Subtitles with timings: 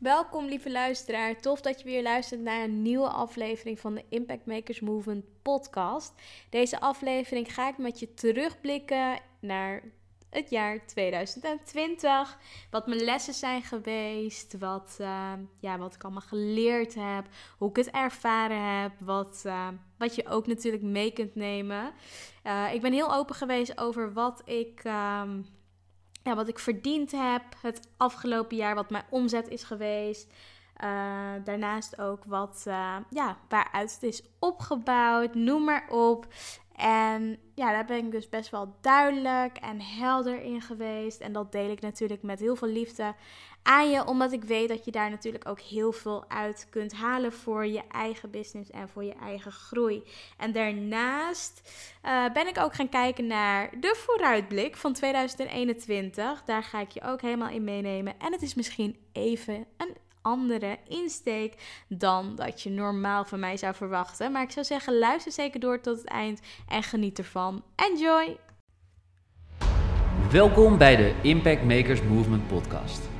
[0.00, 1.40] Welkom lieve luisteraar.
[1.40, 6.12] Tof dat je weer luistert naar een nieuwe aflevering van de Impact Makers Movement podcast.
[6.50, 9.82] Deze aflevering ga ik met je terugblikken naar
[10.30, 12.38] het jaar 2020.
[12.70, 14.58] Wat mijn lessen zijn geweest.
[14.58, 17.26] Wat, uh, ja, wat ik allemaal geleerd heb.
[17.58, 18.92] Hoe ik het ervaren heb.
[19.00, 21.92] Wat, uh, wat je ook natuurlijk mee kunt nemen.
[22.44, 24.82] Uh, ik ben heel open geweest over wat ik.
[24.84, 25.46] Um,
[26.22, 30.32] ja, wat ik verdiend heb het afgelopen jaar, wat mijn omzet is geweest.
[30.84, 36.26] Uh, daarnaast ook wat, uh, ja, waaruit het is opgebouwd, noem maar op.
[36.76, 41.20] En ja, daar ben ik dus best wel duidelijk en helder in geweest.
[41.20, 43.14] En dat deel ik natuurlijk met heel veel liefde
[43.62, 47.32] aan je, omdat ik weet dat je daar natuurlijk ook heel veel uit kunt halen
[47.32, 50.02] voor je eigen business en voor je eigen groei.
[50.36, 51.70] En daarnaast
[52.04, 56.42] uh, ben ik ook gaan kijken naar de vooruitblik van 2021.
[56.44, 58.14] Daar ga ik je ook helemaal in meenemen.
[58.18, 61.54] En het is misschien even een andere insteek
[61.88, 64.32] dan dat je normaal van mij zou verwachten.
[64.32, 67.62] Maar ik zou zeggen, luister zeker door tot het eind en geniet ervan.
[67.76, 68.36] Enjoy!
[70.30, 73.19] Welkom bij de Impact Makers Movement podcast.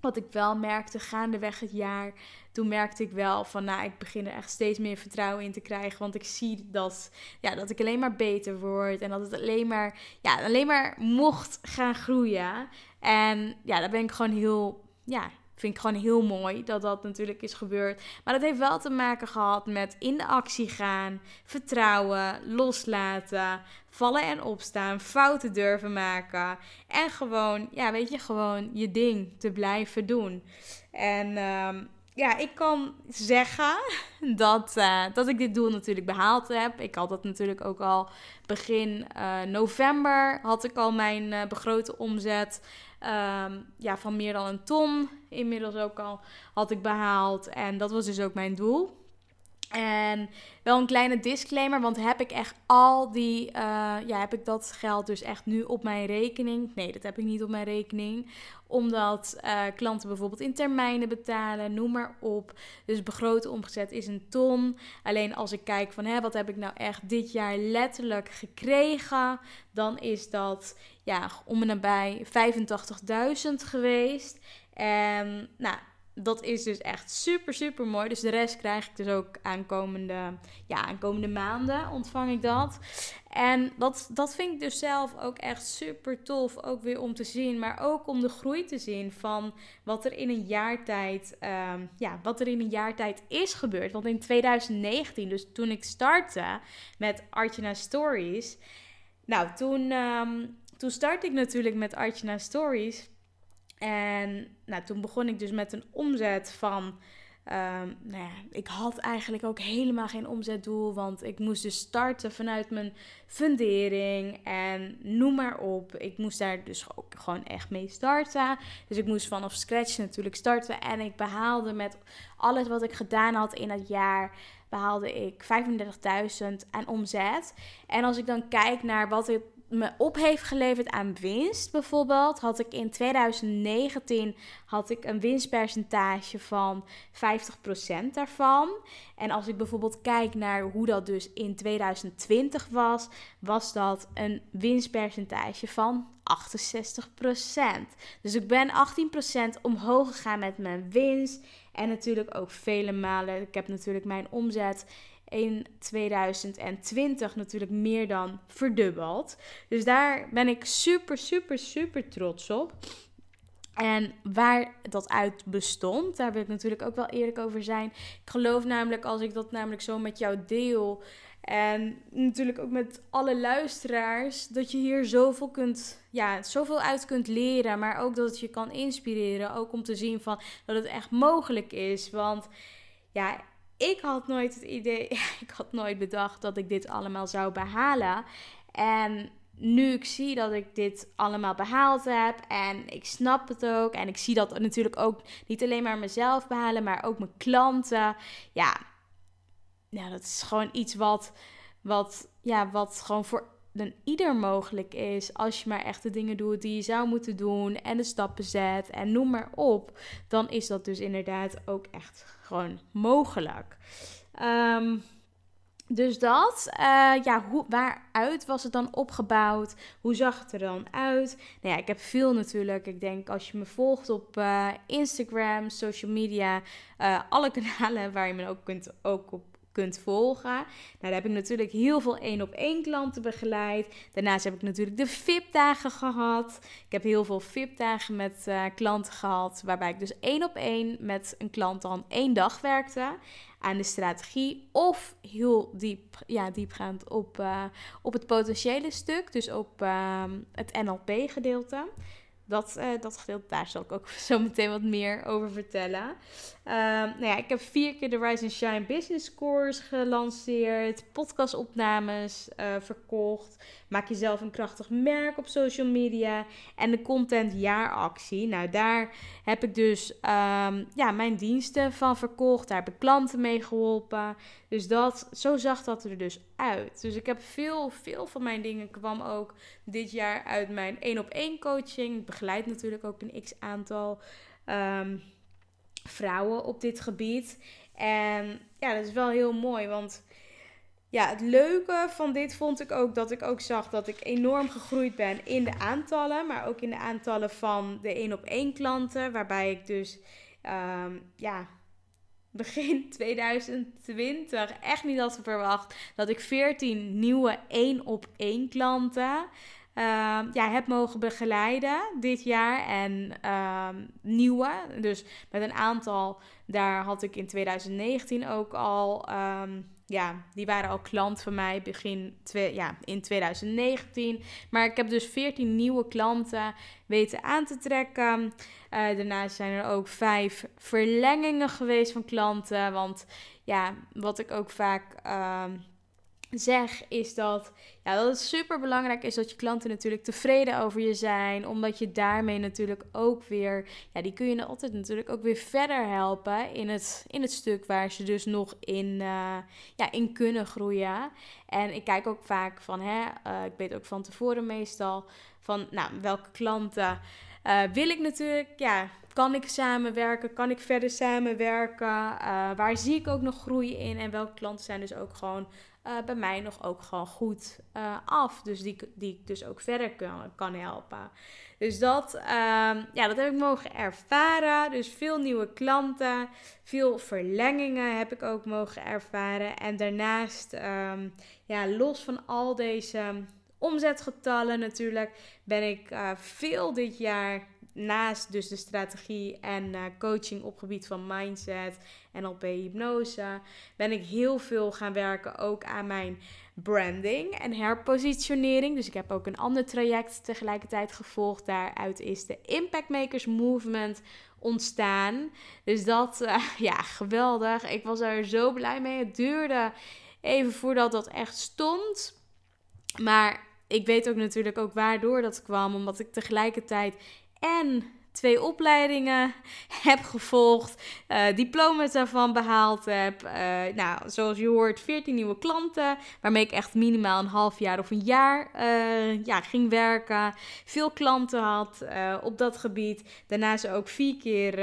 [0.00, 2.12] wat ik wel merkte gaandeweg het jaar,
[2.52, 5.60] toen merkte ik wel van, nou, ik begin er echt steeds meer vertrouwen in te
[5.60, 5.98] krijgen.
[5.98, 9.66] Want ik zie dat, ja, dat ik alleen maar beter word en dat het alleen
[9.66, 12.68] maar, ja, alleen maar mocht gaan groeien.
[13.00, 15.30] En ja, daar ben ik gewoon heel, ja,
[15.60, 18.02] vind ik gewoon heel mooi dat dat natuurlijk is gebeurd.
[18.24, 24.22] Maar dat heeft wel te maken gehad met in de actie gaan, vertrouwen, loslaten, vallen
[24.22, 26.58] en opstaan, fouten durven maken.
[26.88, 30.42] En gewoon, ja, weet je, gewoon je ding te blijven doen.
[30.90, 33.76] En ehm, ja, ik kan zeggen
[34.36, 36.80] dat, uh, dat ik dit doel natuurlijk behaald heb.
[36.80, 38.08] Ik had dat natuurlijk ook al
[38.46, 42.60] begin uh, november had ik al mijn uh, begrote omzet
[43.02, 45.08] um, ja, van meer dan een ton.
[45.28, 46.20] Inmiddels ook al
[46.54, 47.48] had ik behaald.
[47.48, 48.99] En dat was dus ook mijn doel.
[49.70, 50.28] En
[50.62, 53.52] wel een kleine disclaimer, want heb ik echt al die, uh,
[54.06, 56.74] ja, heb ik dat geld dus echt nu op mijn rekening?
[56.74, 58.30] Nee, dat heb ik niet op mijn rekening,
[58.66, 62.52] omdat uh, klanten bijvoorbeeld in termijnen betalen, noem maar op.
[62.84, 64.78] Dus begrote omgezet is een ton.
[65.02, 69.40] Alleen als ik kijk van, hè, wat heb ik nou echt dit jaar letterlijk gekregen,
[69.70, 74.38] dan is dat, ja, om en nabij 85.000 geweest.
[74.74, 75.76] En nou,
[76.14, 78.08] dat is dus echt super, super mooi.
[78.08, 80.34] Dus de rest krijg ik dus ook aankomende,
[80.66, 82.78] ja, aankomende maanden ontvang ik dat.
[83.28, 86.62] En dat, dat vind ik dus zelf ook echt super tof.
[86.62, 90.12] Ook weer om te zien, maar ook om de groei te zien van wat er
[90.12, 91.36] in een jaar tijd,
[91.74, 93.92] um, ja, wat er in een jaar tijd is gebeurd.
[93.92, 96.60] Want in 2019, dus toen ik startte
[96.98, 98.58] met Artjana Stories.
[99.24, 103.09] Nou, toen, um, toen startte ik natuurlijk met Artjana Stories.
[103.80, 106.98] En nou, toen begon ik dus met een omzet van.
[107.44, 112.32] Um, nou ja, ik had eigenlijk ook helemaal geen omzetdoel, want ik moest dus starten
[112.32, 112.92] vanuit mijn
[113.26, 115.96] fundering en noem maar op.
[115.96, 118.58] Ik moest daar dus ook gewoon echt mee starten.
[118.88, 121.98] Dus ik moest vanaf scratch natuurlijk starten en ik behaalde met
[122.36, 124.36] alles wat ik gedaan had in dat jaar,
[124.68, 125.44] behaalde ik
[126.42, 127.54] 35.000 aan omzet.
[127.86, 132.40] En als ik dan kijk naar wat ik me op heeft geleverd aan winst bijvoorbeeld,
[132.40, 134.36] had ik in 2019
[134.66, 138.68] had ik een winstpercentage van 50% daarvan.
[139.16, 143.08] En als ik bijvoorbeeld kijk naar hoe dat dus in 2020 was,
[143.38, 146.34] was dat een winstpercentage van 68%.
[148.22, 148.70] Dus ik ben
[149.58, 151.46] 18% omhoog gegaan met mijn winst.
[151.72, 153.42] En natuurlijk ook vele malen.
[153.42, 154.86] Ik heb natuurlijk mijn omzet
[155.30, 159.36] in 2020 natuurlijk meer dan verdubbeld.
[159.68, 162.72] Dus daar ben ik super, super, super trots op.
[163.74, 167.86] En waar dat uit bestond, daar wil ik natuurlijk ook wel eerlijk over zijn.
[168.24, 171.02] Ik geloof namelijk, als ik dat namelijk zo met jou deel.
[171.40, 177.28] En natuurlijk ook met alle luisteraars, dat je hier zoveel, kunt, ja, zoveel uit kunt
[177.28, 177.78] leren.
[177.78, 179.54] Maar ook dat het je kan inspireren.
[179.54, 182.10] Ook om te zien van, dat het echt mogelijk is.
[182.10, 182.48] Want
[183.12, 183.40] ja,
[183.80, 185.08] ik had nooit het idee,
[185.44, 188.24] ik had nooit bedacht dat ik dit allemaal zou behalen.
[188.72, 193.92] En nu ik zie dat ik dit allemaal behaald heb en ik snap het ook.
[193.92, 198.16] En ik zie dat natuurlijk ook niet alleen maar mezelf behalen, maar ook mijn klanten.
[198.52, 198.76] Ja,
[199.88, 201.32] ja dat is gewoon iets wat,
[201.80, 205.34] wat, ja, wat gewoon voor een ieder mogelijk is.
[205.34, 208.44] Als je maar echt de dingen doet die je zou moeten doen en de stappen
[208.44, 209.98] zet en noem maar op.
[210.28, 213.76] Dan is dat dus inderdaad ook echt gewoon mogelijk.
[214.34, 214.96] Ehm,
[215.86, 219.74] dus dat, uh, ja, hoe, waaruit was het dan opgebouwd?
[220.00, 221.36] Hoe zag het er dan uit?
[221.62, 222.86] Nou ja, ik heb veel natuurlijk.
[222.86, 226.62] Ik denk als je me volgt op uh, Instagram, social media,
[226.98, 230.50] uh, alle kanalen waar je me ook kunt, ook op kunt volgen.
[230.50, 230.66] Nou,
[231.00, 233.86] daar heb ik natuurlijk heel veel één op één klanten begeleid.
[234.12, 236.58] Daarnaast heb ik natuurlijk de VIP-dagen gehad.
[236.62, 240.96] Ik heb heel veel VIP-dagen met uh, klanten gehad, waarbij ik dus één op één
[241.00, 243.18] met een klant dan één dag werkte
[243.60, 247.64] aan de strategie of heel diep, ja, diepgaand op, uh,
[248.02, 251.88] op het potentiële stuk, dus op uh, het NLP-gedeelte.
[252.50, 256.16] Dat, uh, dat gedeelte, daar zal ik ook zo meteen wat meer over vertellen.
[256.64, 262.48] Uh, nou ja, ik heb vier keer de Rise and Shine Business Course gelanceerd, podcastopnames
[262.56, 268.46] uh, verkocht, maak jezelf een krachtig merk op social media en de Content Jaaractie.
[268.46, 269.14] Nou, daar
[269.44, 274.36] heb ik dus um, ja, mijn diensten van verkocht, daar heb ik klanten mee geholpen.
[274.68, 277.00] Dus dat, zo zag dat er dus uit.
[277.00, 281.18] Dus ik heb veel, veel van mijn dingen kwam ook dit jaar uit mijn één
[281.18, 282.18] op één coaching.
[282.18, 284.20] Ik begeleid natuurlijk ook een x aantal
[284.66, 285.22] um,
[286.02, 287.58] vrouwen op dit gebied.
[287.94, 290.24] En ja, dat is wel heel mooi, want
[291.08, 294.68] ja, het leuke van dit vond ik ook dat ik ook zag dat ik enorm
[294.68, 298.72] gegroeid ben in de aantallen, maar ook in de aantallen van de één op één
[298.72, 300.18] klanten, waarbij ik dus
[300.62, 301.68] um, ja,
[302.50, 309.46] begin 2020 echt niet had verwacht dat ik 14 nieuwe één op één klanten
[309.94, 312.86] uh, ja, heb mogen begeleiden dit jaar.
[312.86, 313.88] En uh,
[314.20, 314.70] nieuwe.
[315.00, 319.28] Dus met een aantal, daar had ik in 2019 ook al.
[319.62, 324.42] Um, ja, die waren al klant van mij begin twee, ja, in 2019.
[324.70, 326.74] Maar ik heb dus 14 nieuwe klanten
[327.06, 328.40] weten aan te trekken.
[328.40, 328.50] Uh,
[328.90, 332.92] daarnaast zijn er ook vijf verlengingen geweest van klanten.
[332.92, 333.26] Want
[333.64, 335.04] ja, wat ik ook vaak.
[335.26, 335.64] Uh,
[336.50, 337.72] zeg, is dat,
[338.04, 341.68] ja, dat het super belangrijk is dat je klanten natuurlijk tevreden over je zijn.
[341.68, 346.08] Omdat je daarmee natuurlijk ook weer, ja, die kun je altijd natuurlijk ook weer verder
[346.08, 349.56] helpen in het, in het stuk waar ze dus nog in, uh,
[349.96, 351.30] ja, in kunnen groeien.
[351.66, 355.24] En ik kijk ook vaak van, hè, uh, ik weet ook van tevoren meestal
[355.60, 357.20] van, nou, welke klanten
[357.66, 360.52] uh, wil ik natuurlijk, ja, kan ik samenwerken?
[360.52, 362.06] Kan ik verder samenwerken?
[362.76, 364.18] Waar zie ik ook nog groei in?
[364.18, 365.66] En welke klanten zijn dus ook gewoon
[366.06, 368.62] uh, bij mij nog ook gewoon goed uh, af.
[368.62, 371.30] Dus die, die ik dus ook verder kan, kan helpen.
[371.78, 372.42] Dus dat, uh,
[373.12, 374.90] ja, dat heb ik mogen ervaren.
[374.90, 376.48] Dus veel nieuwe klanten,
[376.82, 379.76] veel verlengingen heb ik ook mogen ervaren.
[379.76, 381.34] En daarnaast, um,
[381.64, 383.44] ja, los van al deze
[383.78, 385.30] omzetgetallen natuurlijk,
[385.64, 391.06] ben ik uh, veel dit jaar naast dus de strategie en uh, coaching op gebied
[391.06, 391.98] van mindset,
[392.32, 393.60] NLP, hypnose,
[393.96, 396.38] ben ik heel veel gaan werken ook aan mijn
[396.74, 398.96] branding en herpositionering.
[398.96, 401.66] Dus ik heb ook een ander traject tegelijkertijd gevolgd.
[401.66, 404.22] Daaruit is de Impact Makers Movement
[404.58, 405.50] ontstaan.
[405.84, 407.90] Dus dat, uh, ja, geweldig.
[407.90, 409.18] Ik was er zo blij mee.
[409.18, 409.92] Het duurde
[410.40, 412.38] even voordat dat echt stond.
[413.22, 415.94] Maar ik weet ook natuurlijk ook waardoor dat kwam.
[415.94, 417.14] Omdat ik tegelijkertijd
[417.60, 419.54] en twee opleidingen
[420.02, 423.42] heb gevolgd, uh, diploma's daarvan behaald heb.
[423.42, 423.50] Uh,
[423.94, 428.10] nou, zoals je hoort, 14 nieuwe klanten, waarmee ik echt minimaal een half jaar of
[428.10, 430.54] een jaar uh, ja, ging werken.
[430.84, 432.04] Veel klanten had
[432.42, 433.22] op dat gebied.
[433.46, 434.78] Daarnaast ook vier keer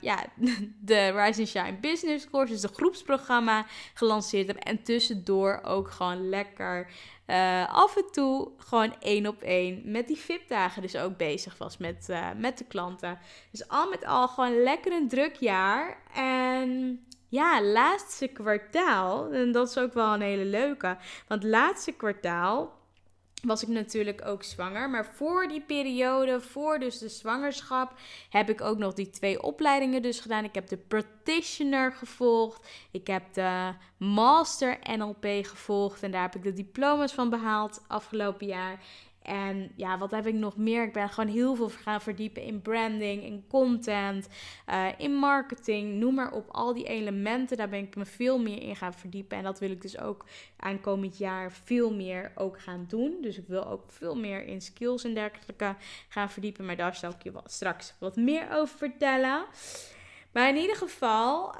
[0.00, 0.24] ja,
[0.90, 4.56] de Rise and Shine Business Course, dus de groepsprogramma, gelanceerd heb.
[4.56, 6.90] En tussendoor ook gewoon lekker
[7.26, 11.76] uh, af en toe gewoon één op één met die VIP-dagen dus ook bezig was
[11.76, 13.18] met, uh, met de klanten.
[13.50, 16.02] Dus al met al gewoon lekker een druk jaar.
[16.14, 20.96] En ja, laatste kwartaal, en dat is ook wel een hele leuke.
[21.28, 22.80] Want laatste kwartaal
[23.42, 24.90] was ik natuurlijk ook zwanger.
[24.90, 27.94] Maar voor die periode, voor dus de zwangerschap,
[28.30, 30.44] heb ik ook nog die twee opleidingen dus gedaan.
[30.44, 32.68] Ik heb de practitioner gevolgd.
[32.90, 36.02] Ik heb de master NLP gevolgd.
[36.02, 38.80] En daar heb ik de diploma's van behaald afgelopen jaar.
[39.22, 40.82] En ja, wat heb ik nog meer?
[40.82, 44.28] Ik ben gewoon heel veel gaan verdiepen in branding, in content,
[44.68, 46.48] uh, in marketing, noem maar op.
[46.50, 49.36] Al die elementen, daar ben ik me veel meer in gaan verdiepen.
[49.36, 50.24] En dat wil ik dus ook
[50.56, 53.18] aankomend jaar veel meer ook gaan doen.
[53.20, 55.76] Dus ik wil ook veel meer in skills en dergelijke
[56.08, 56.66] gaan verdiepen.
[56.66, 59.44] Maar daar zal ik je straks wat meer over vertellen.
[60.32, 61.54] Maar in ieder geval.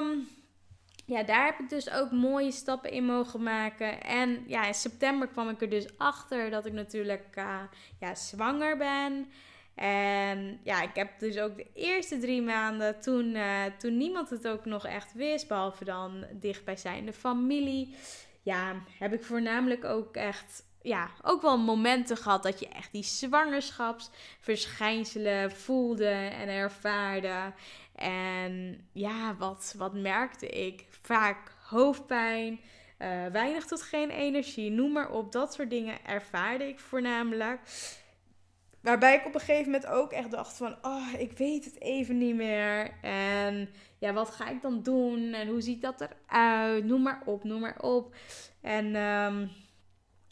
[0.00, 0.26] Um,
[1.12, 4.02] ja, daar heb ik dus ook mooie stappen in mogen maken.
[4.02, 7.60] En ja, in september kwam ik er dus achter dat ik natuurlijk uh,
[8.00, 9.26] ja, zwanger ben.
[9.74, 14.48] En ja, ik heb dus ook de eerste drie maanden, toen, uh, toen niemand het
[14.48, 17.94] ook nog echt wist, behalve dan dichtbijzijnde familie.
[18.42, 23.02] Ja, heb ik voornamelijk ook echt ja, ook wel momenten gehad dat je echt die
[23.02, 27.52] zwangerschapsverschijnselen voelde en ervaarde.
[27.94, 30.86] En ja, wat, wat merkte ik?
[31.02, 32.60] Vaak hoofdpijn,
[32.98, 35.32] uh, weinig tot geen energie, noem maar op.
[35.32, 37.60] Dat soort dingen ervaarde ik voornamelijk.
[38.80, 42.18] Waarbij ik op een gegeven moment ook echt dacht van, oh, ik weet het even
[42.18, 42.90] niet meer.
[43.00, 45.32] En ja, wat ga ik dan doen?
[45.32, 46.84] En hoe ziet dat eruit?
[46.84, 48.14] Noem maar op, noem maar op.
[48.60, 49.50] En um,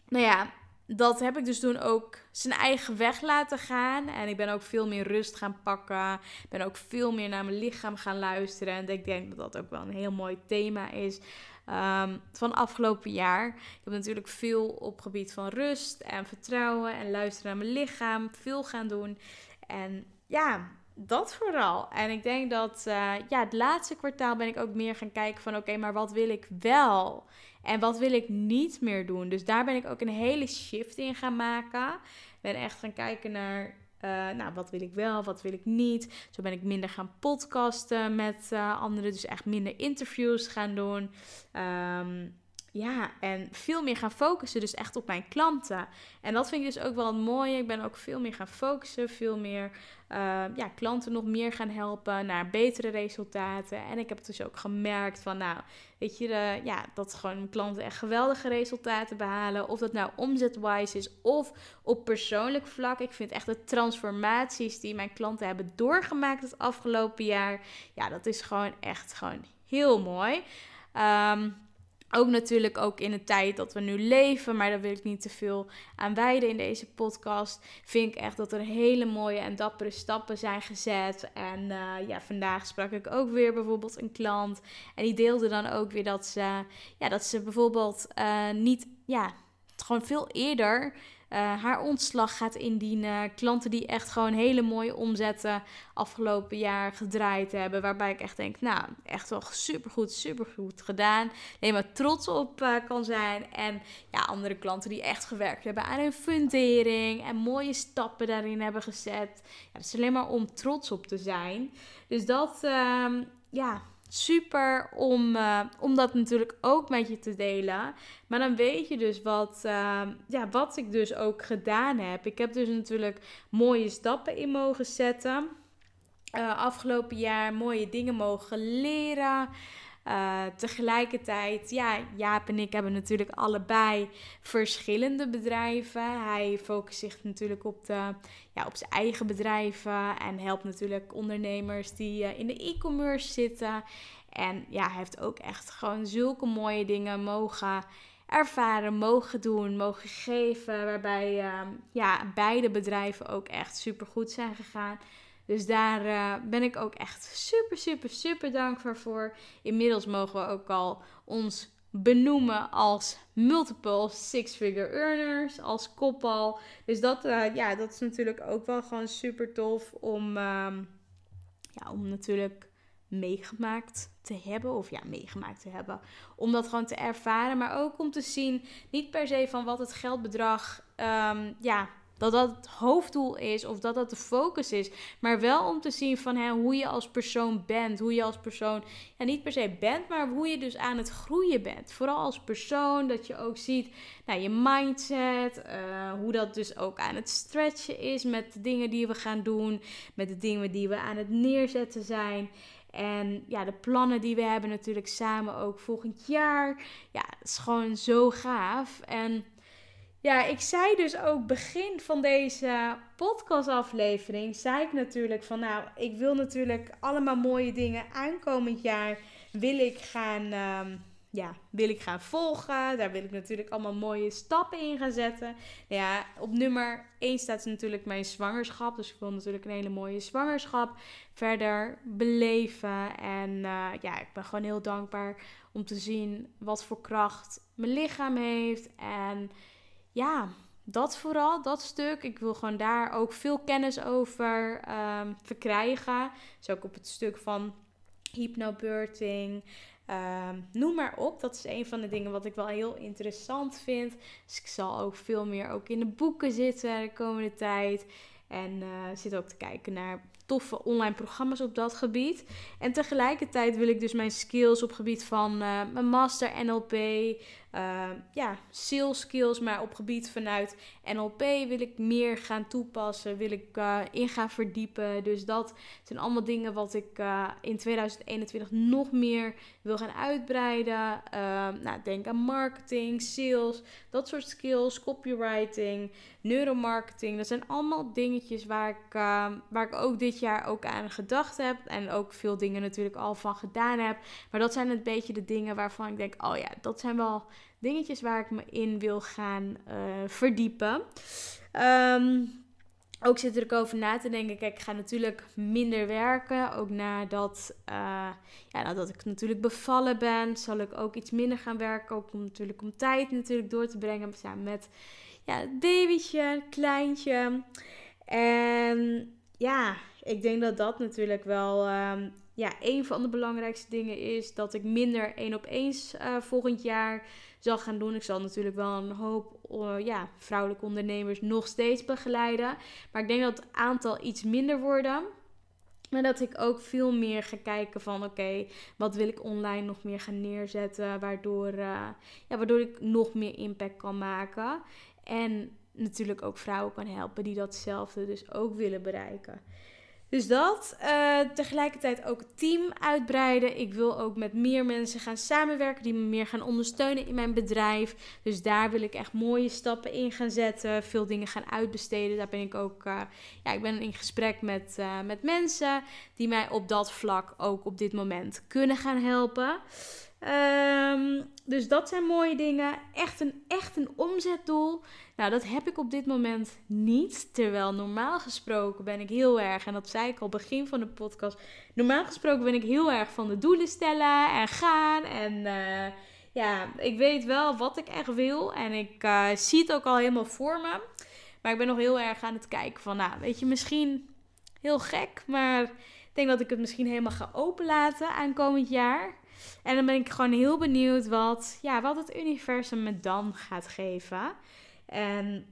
[0.09, 0.51] nou ja,
[0.97, 4.09] dat heb ik dus toen ook zijn eigen weg laten gaan.
[4.09, 6.13] En ik ben ook veel meer rust gaan pakken.
[6.43, 8.75] Ik ben ook veel meer naar mijn lichaam gaan luisteren.
[8.75, 11.19] En ik denk dat dat ook wel een heel mooi thema is.
[11.67, 13.47] Um, van afgelopen jaar.
[13.47, 18.29] Ik heb natuurlijk veel op gebied van rust en vertrouwen en luisteren naar mijn lichaam.
[18.33, 19.19] Veel gaan doen.
[19.67, 21.89] En ja, dat vooral.
[21.91, 25.43] En ik denk dat uh, ja, het laatste kwartaal ben ik ook meer gaan kijken
[25.43, 27.25] van oké, maar wat wil ik wel?
[27.63, 29.29] En wat wil ik niet meer doen?
[29.29, 31.95] Dus daar ben ik ook een hele shift in gaan maken.
[31.95, 35.65] Ik ben echt gaan kijken naar uh, nou, wat wil ik wel, wat wil ik
[35.65, 36.29] niet.
[36.31, 39.13] Zo ben ik minder gaan podcasten met uh, anderen.
[39.13, 41.11] Dus echt minder interviews gaan doen.
[41.53, 42.40] Um,
[42.73, 45.89] ja, en veel meer gaan focussen dus echt op mijn klanten.
[46.21, 47.59] En dat vind ik dus ook wel het mooie.
[47.59, 49.71] Ik ben ook veel meer gaan focussen, veel meer
[50.13, 53.85] uh, ja, klanten nog meer gaan helpen naar betere resultaten.
[53.85, 55.61] En ik heb dus ook gemerkt van, nou,
[55.99, 59.69] weet je, de, ja, dat gewoon klanten echt geweldige resultaten behalen.
[59.69, 61.53] Of dat nou omzetwise is of
[61.83, 62.99] op persoonlijk vlak.
[63.01, 67.61] Ik vind echt de transformaties die mijn klanten hebben doorgemaakt het afgelopen jaar.
[67.95, 70.43] Ja, dat is gewoon echt gewoon heel mooi.
[70.95, 71.69] Um,
[72.11, 75.21] ook natuurlijk ook in de tijd dat we nu leven, maar daar wil ik niet
[75.21, 77.65] te veel aan wijden in deze podcast.
[77.85, 81.31] Vind ik echt dat er hele mooie en dappere stappen zijn gezet.
[81.35, 84.61] En uh, ja, vandaag sprak ik ook weer bijvoorbeeld een klant.
[84.95, 86.65] En die deelde dan ook weer dat ze,
[86.99, 89.33] ja, dat ze bijvoorbeeld uh, niet, ja,
[89.77, 90.95] gewoon veel eerder
[91.39, 93.35] haar ontslag gaat indienen.
[93.35, 95.63] Klanten die echt gewoon hele mooie omzetten
[95.95, 97.83] afgelopen jaar gedraaid hebben.
[97.83, 101.31] Waarbij ik echt denk, nou, echt wel supergoed, supergoed gedaan.
[101.61, 103.53] Alleen maar trots op uh, kan zijn.
[103.53, 107.25] En ja, andere klanten die echt gewerkt hebben aan hun fundering.
[107.25, 109.43] En mooie stappen daarin hebben gezet.
[109.45, 111.71] Ja, dat is alleen maar om trots op te zijn.
[112.09, 113.07] Dus dat, uh,
[113.51, 117.95] ja, super om, uh, om dat natuurlijk ook met je te delen.
[118.27, 122.27] Maar dan weet je dus wat, uh, ja, wat ik dus ook gedaan heb.
[122.27, 125.49] Ik heb dus natuurlijk mooie stappen in mogen zetten.
[126.37, 129.49] Uh, afgelopen jaar mooie dingen mogen leren.
[130.07, 134.09] Uh, tegelijkertijd, ja, Jaap en ik hebben natuurlijk allebei
[134.41, 136.25] verschillende bedrijven.
[136.25, 138.15] Hij focust zich natuurlijk op, de,
[138.53, 143.85] ja, op zijn eigen bedrijven en helpt natuurlijk ondernemers die uh, in de e-commerce zitten.
[144.31, 147.85] En ja, hij heeft ook echt gewoon zulke mooie dingen mogen
[148.27, 150.85] ervaren, mogen doen, mogen geven.
[150.85, 151.61] Waarbij uh,
[151.93, 154.99] ja, beide bedrijven ook echt super goed zijn gegaan.
[155.51, 159.37] Dus daar uh, ben ik ook echt super, super, super dankbaar voor.
[159.63, 166.59] Inmiddels mogen we ook al ons benoemen als multiple six-figure earners, als koppel.
[166.85, 170.89] Dus dat, uh, ja, dat is natuurlijk ook wel gewoon super tof om, um,
[171.73, 172.69] ja, om natuurlijk
[173.09, 174.75] meegemaakt te hebben.
[174.75, 176.01] Of ja, meegemaakt te hebben.
[176.37, 177.59] Om dat gewoon te ervaren.
[177.59, 181.89] Maar ook om te zien, niet per se van wat het geldbedrag um, ja,
[182.21, 184.91] dat dat het hoofddoel is of dat dat de focus is.
[185.19, 187.99] Maar wel om te zien van hè, hoe je als persoon bent.
[187.99, 188.85] Hoe je als persoon,
[189.19, 191.93] ja, niet per se bent, maar hoe je dus aan het groeien bent.
[191.93, 193.95] Vooral als persoon, dat je ook ziet
[194.27, 195.63] nou, je mindset.
[195.67, 199.43] Uh, hoe dat dus ook aan het stretchen is met de dingen die we gaan
[199.43, 199.83] doen.
[200.15, 202.51] Met de dingen die we aan het neerzetten zijn.
[202.91, 206.83] En ja, de plannen die we hebben natuurlijk samen ook volgend jaar.
[207.11, 209.01] Ja, het is gewoon zo gaaf.
[209.01, 209.45] En
[210.21, 216.17] ja, ik zei dus ook begin van deze podcastaflevering, zei ik natuurlijk van nou, ik
[216.17, 219.19] wil natuurlijk allemaal mooie dingen aankomend jaar
[219.53, 222.99] wil ik gaan, um, ja, wil ik gaan volgen.
[222.99, 225.55] Daar wil ik natuurlijk allemaal mooie stappen in gaan zetten.
[225.89, 228.97] Ja, op nummer 1 staat natuurlijk mijn zwangerschap.
[228.97, 230.95] Dus ik wil natuurlijk een hele mooie zwangerschap
[231.33, 233.17] verder beleven.
[233.17, 235.37] En uh, ja, ik ben gewoon heel dankbaar
[235.73, 238.89] om te zien wat voor kracht mijn lichaam heeft.
[238.97, 239.51] En
[240.13, 240.49] ja,
[240.85, 242.23] dat vooral, dat stuk.
[242.23, 244.81] Ik wil gewoon daar ook veel kennis over
[245.21, 246.31] um, verkrijgen.
[246.59, 247.75] Dus ook op het stuk van
[248.33, 249.65] hypnobirthing.
[250.11, 251.41] Um, noem maar op.
[251.41, 254.15] Dat is een van de dingen wat ik wel heel interessant vind.
[254.47, 258.07] Dus ik zal ook veel meer ook in de boeken zitten de komende tijd.
[258.49, 262.45] En uh, zit ook te kijken naar toffe online programma's op dat gebied.
[262.79, 266.93] En tegelijkertijd wil ik dus mijn skills op gebied van uh, mijn master NLP,
[267.75, 270.77] uh, ja, sales skills, maar op gebied vanuit
[271.15, 275.25] NLP wil ik meer gaan toepassen, wil ik uh, in gaan verdiepen.
[275.25, 281.23] Dus dat zijn allemaal dingen wat ik uh, in 2021 nog meer wil gaan uitbreiden.
[281.83, 287.37] nou, denk aan marketing, sales, dat soort skills, copywriting, neuromarketing.
[287.37, 289.13] Dat zijn allemaal dingetjes waar ik,
[289.69, 293.35] waar ik ook dit jaar ook aan gedacht heb en ook veel dingen natuurlijk al
[293.35, 294.19] van gedaan heb.
[294.51, 297.45] Maar dat zijn een beetje de dingen waarvan ik denk, oh ja, dat zijn wel
[297.81, 299.95] dingetjes waar ik me in wil gaan uh,
[300.27, 301.03] verdiepen.
[301.73, 302.59] Um,
[303.23, 304.59] ook zit er ook over na te denken.
[304.59, 306.73] Kijk, ik ga natuurlijk minder werken.
[306.73, 307.95] Ook nadat, uh,
[308.69, 312.17] ja, nadat ik natuurlijk bevallen ben, zal ik ook iets minder gaan werken.
[312.17, 314.89] Ook om, natuurlijk om tijd natuurlijk door te brengen samen met
[315.47, 317.63] ja, het babytje, kleintje.
[318.25, 324.19] En ja, ik denk dat dat natuurlijk wel um, ja, een van de belangrijkste dingen
[324.19, 324.55] is.
[324.55, 327.27] Dat ik minder één op eens uh, volgend jaar
[327.61, 328.15] zal gaan doen.
[328.15, 332.77] Ik zal natuurlijk wel een hoop uh, ja, vrouwelijke ondernemers nog steeds begeleiden.
[333.13, 335.23] Maar ik denk dat het aantal iets minder worden.
[336.11, 340.03] Maar dat ik ook veel meer ga kijken van oké, wat wil ik online nog
[340.03, 341.21] meer gaan neerzetten.
[341.21, 342.09] Waardoor, uh,
[342.49, 344.83] ja, waardoor ik nog meer impact kan maken.
[345.25, 349.61] En natuurlijk ook vrouwen kan helpen die datzelfde dus ook willen bereiken.
[350.31, 350.97] Dus dat.
[351.03, 353.81] Uh, tegelijkertijd ook het team uitbreiden.
[353.81, 357.55] Ik wil ook met meer mensen gaan samenwerken die me meer gaan ondersteunen in mijn
[357.55, 358.39] bedrijf.
[358.43, 361.03] Dus daar wil ik echt mooie stappen in gaan zetten.
[361.03, 362.37] Veel dingen gaan uitbesteden.
[362.37, 363.05] Daar ben ik ook.
[363.05, 363.21] Uh,
[363.65, 366.03] ja, ik ben in gesprek met, uh, met mensen
[366.35, 369.81] die mij op dat vlak ook op dit moment kunnen gaan helpen.
[370.49, 372.99] Um, dus dat zijn mooie dingen.
[373.15, 375.03] Echt een, echt een omzetdoel.
[375.41, 377.55] Nou, dat heb ik op dit moment niet.
[377.55, 381.07] Terwijl normaal gesproken ben ik heel erg, en dat zei ik al begin van de
[381.07, 381.61] podcast.
[381.95, 385.23] Normaal gesproken ben ik heel erg van de doelen stellen en gaan.
[385.23, 386.07] En uh,
[386.53, 388.75] ja, ik weet wel wat ik echt wil.
[388.75, 391.01] En ik uh, zie het ook al helemaal voor me.
[391.63, 394.35] Maar ik ben nog heel erg aan het kijken van, nou, weet je, misschien
[394.81, 395.45] heel gek.
[395.47, 395.91] Maar ik
[396.33, 399.35] denk dat ik het misschien helemaal ga openlaten aankomend jaar.
[399.83, 403.89] En dan ben ik gewoon heel benieuwd wat, ja, wat het universum me dan gaat
[403.89, 404.53] geven.
[405.11, 405.67] En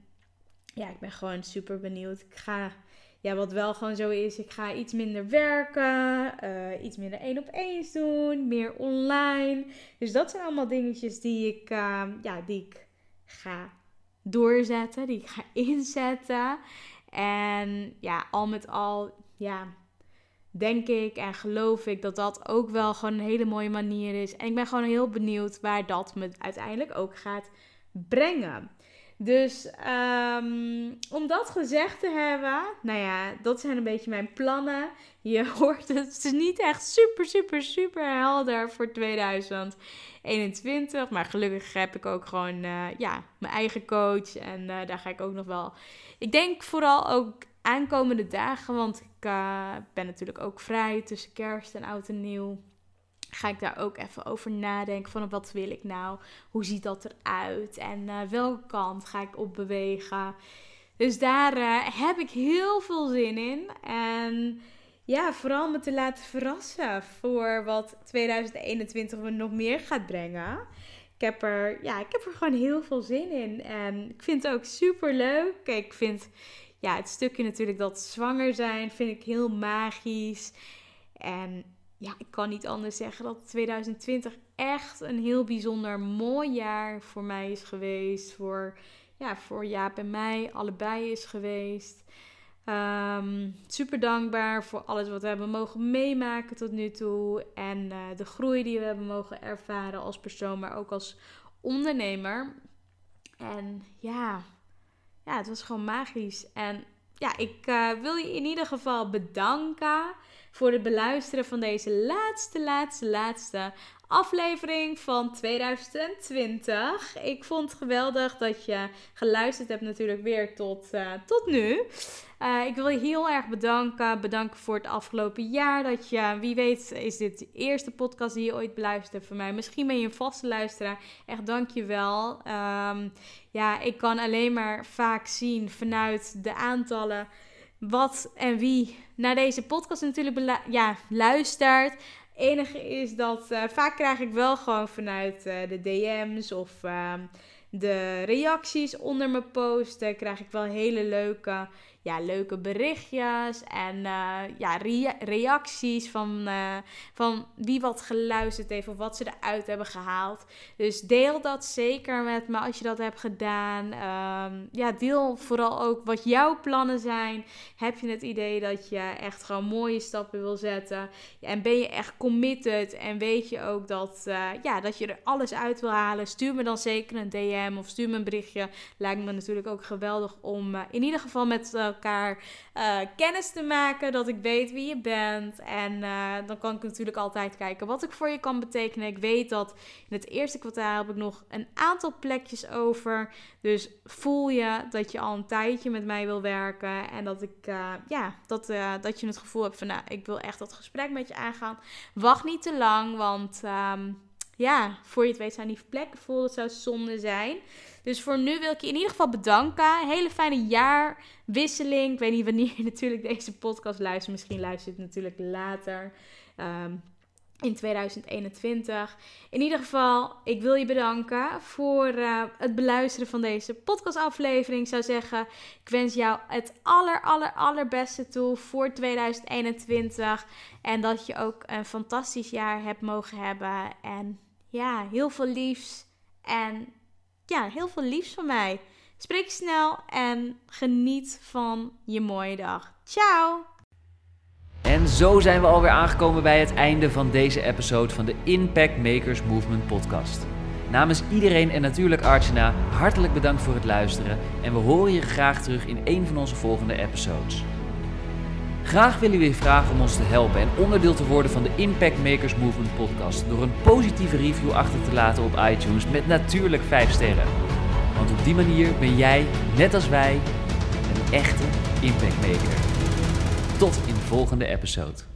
[0.73, 2.19] ja, ik ben gewoon super benieuwd.
[2.19, 2.71] Ik ga,
[3.21, 7.37] ja, wat wel gewoon zo is, ik ga iets minder werken, uh, iets minder één
[7.37, 9.65] op één doen, meer online.
[9.99, 12.87] Dus dat zijn allemaal dingetjes die ik, uh, ja, die ik
[13.25, 13.73] ga
[14.23, 16.57] doorzetten, die ik ga inzetten.
[17.09, 19.67] En ja, al met al, ja,
[20.51, 24.35] denk ik en geloof ik dat dat ook wel gewoon een hele mooie manier is.
[24.35, 27.49] En ik ben gewoon heel benieuwd waar dat me uiteindelijk ook gaat
[27.91, 28.71] brengen.
[29.21, 34.89] Dus um, om dat gezegd te hebben, nou ja, dat zijn een beetje mijn plannen.
[35.21, 41.09] Je hoort het, het is niet echt super, super, super helder voor 2021.
[41.09, 44.35] Maar gelukkig heb ik ook gewoon uh, ja, mijn eigen coach.
[44.35, 45.73] En uh, daar ga ik ook nog wel.
[46.17, 51.75] Ik denk vooral ook aankomende dagen, want ik uh, ben natuurlijk ook vrij tussen kerst
[51.75, 52.59] en oud en nieuw
[53.29, 56.19] ga ik daar ook even over nadenken van wat wil ik nou?
[56.51, 57.77] Hoe ziet dat eruit?
[57.77, 60.35] En uh, welke kant ga ik op bewegen?
[60.97, 63.69] Dus daar uh, heb ik heel veel zin in.
[63.83, 64.61] En
[65.05, 70.59] ja, vooral me te laten verrassen voor wat 2021 me nog meer gaat brengen.
[71.15, 73.63] Ik heb, er, ja, ik heb er gewoon heel veel zin in.
[73.63, 75.55] En ik vind het ook super leuk.
[75.63, 76.29] Ik vind
[76.79, 80.53] ja, het stukje natuurlijk dat zwanger zijn, vind ik heel magisch.
[81.13, 81.63] En
[81.99, 87.23] ja, ik kan niet anders zeggen dat 2020 echt een heel bijzonder mooi jaar voor
[87.23, 88.33] mij is geweest.
[88.33, 88.77] Voor,
[89.17, 92.03] ja, voor Jaap en mij allebei is geweest.
[92.65, 97.45] Um, super dankbaar voor alles wat we hebben mogen meemaken tot nu toe.
[97.53, 101.17] En uh, de groei die we hebben mogen ervaren als persoon, maar ook als
[101.61, 102.55] ondernemer.
[103.37, 104.41] En ja,
[105.25, 106.51] ja het was gewoon magisch.
[106.53, 106.83] En
[107.15, 110.15] ja, ik uh, wil je in ieder geval bedanken
[110.51, 113.73] voor het beluisteren van deze laatste, laatste, laatste
[114.09, 117.17] aflevering van 2020.
[117.23, 121.83] Ik vond het geweldig dat je geluisterd hebt natuurlijk weer tot, uh, tot nu.
[122.41, 124.21] Uh, ik wil je heel erg bedanken.
[124.21, 125.83] Bedanken voor het afgelopen jaar.
[125.83, 129.53] Dat je, wie weet, is dit de eerste podcast die je ooit beluistert van mij.
[129.53, 130.99] Misschien ben je een vaste luisteraar.
[131.25, 132.29] Echt dank je wel.
[132.31, 133.13] Um,
[133.51, 137.27] ja, ik kan alleen maar vaak zien vanuit de aantallen
[137.79, 142.01] wat en wie naar deze podcast natuurlijk ja, luistert.
[142.35, 147.13] Enige is dat uh, vaak krijg ik wel gewoon vanuit uh, de DM's of uh,
[147.69, 150.15] de reacties onder mijn posten.
[150.15, 151.67] Krijg ik wel hele leuke
[152.01, 154.77] ja, leuke berichtjes en uh, ja,
[155.19, 156.77] reacties van, uh,
[157.13, 160.45] van wie wat geluisterd heeft of wat ze eruit hebben gehaald.
[160.77, 163.85] Dus deel dat zeker met me als je dat hebt gedaan.
[163.85, 167.45] Um, ja, deel vooral ook wat jouw plannen zijn.
[167.75, 171.09] Heb je het idee dat je echt gewoon mooie stappen wil zetten?
[171.41, 175.19] En ben je echt committed en weet je ook dat, uh, ja, dat je er
[175.23, 176.27] alles uit wil halen?
[176.27, 178.69] Stuur me dan zeker een DM of stuur me een berichtje.
[178.97, 182.43] Lijkt me natuurlijk ook geweldig om in ieder geval met elkaar
[182.77, 184.11] uh, kennis te maken.
[184.11, 185.59] Dat ik weet wie je bent.
[185.59, 189.07] En uh, dan kan ik natuurlijk altijd kijken wat ik voor je kan betekenen.
[189.07, 189.73] Ik weet dat
[190.09, 193.33] in het eerste kwartaal heb ik nog een aantal plekjes over.
[193.61, 197.09] Dus voel je dat je al een tijdje met mij wil werken.
[197.09, 198.67] En dat ik, uh, ja, dat,
[199.01, 201.79] dat je het gevoel hebt van, nou, ik wil echt dat gesprek met je aangaan.
[202.13, 203.61] Wacht niet te lang, want...
[203.93, 204.27] Um,
[204.59, 206.41] ja, voor je het weet zijn die plekken vol.
[206.41, 207.57] Dat zou zonde zijn.
[208.03, 210.07] Dus voor nu wil ik je in ieder geval bedanken.
[210.07, 212.13] Hele fijne jaarwisseling.
[212.13, 214.31] Ik weet niet wanneer je natuurlijk deze podcast luistert.
[214.31, 216.13] Misschien luister je het natuurlijk later.
[216.57, 217.03] Um,
[217.59, 219.17] in 2021.
[219.49, 224.81] In ieder geval, ik wil je bedanken voor uh, het beluisteren van deze podcastaflevering.
[224.81, 225.47] Ik zou zeggen,
[225.83, 230.45] ik wens jou het aller, aller, allerbeste toe voor 2021.
[230.81, 233.91] En dat je ook een fantastisch jaar hebt mogen hebben.
[234.01, 236.05] En ja, heel veel liefs.
[236.41, 236.87] En
[237.45, 238.79] ja, heel veel liefs van mij.
[239.17, 242.93] Spreek snel en geniet van je mooie dag.
[243.03, 243.65] Ciao!
[244.81, 248.97] En zo zijn we alweer aangekomen bij het einde van deze episode van de Impact
[248.97, 250.45] Makers Movement podcast.
[250.89, 255.61] Namens iedereen en natuurlijk Archana, hartelijk bedankt voor het luisteren en we horen je graag
[255.61, 257.63] terug in een van onze volgende episodes.
[258.89, 261.69] Graag willen we je vragen om ons te helpen en onderdeel te worden van de
[261.75, 266.83] Impact Makers Movement podcast door een positieve review achter te laten op iTunes met natuurlijk
[266.83, 267.45] 5 sterren.
[268.17, 269.45] Want op die manier ben jij,
[269.77, 270.33] net als wij,
[271.15, 271.63] een echte
[272.01, 272.77] impact maker.
[273.77, 275.28] Tot in de volgende episode.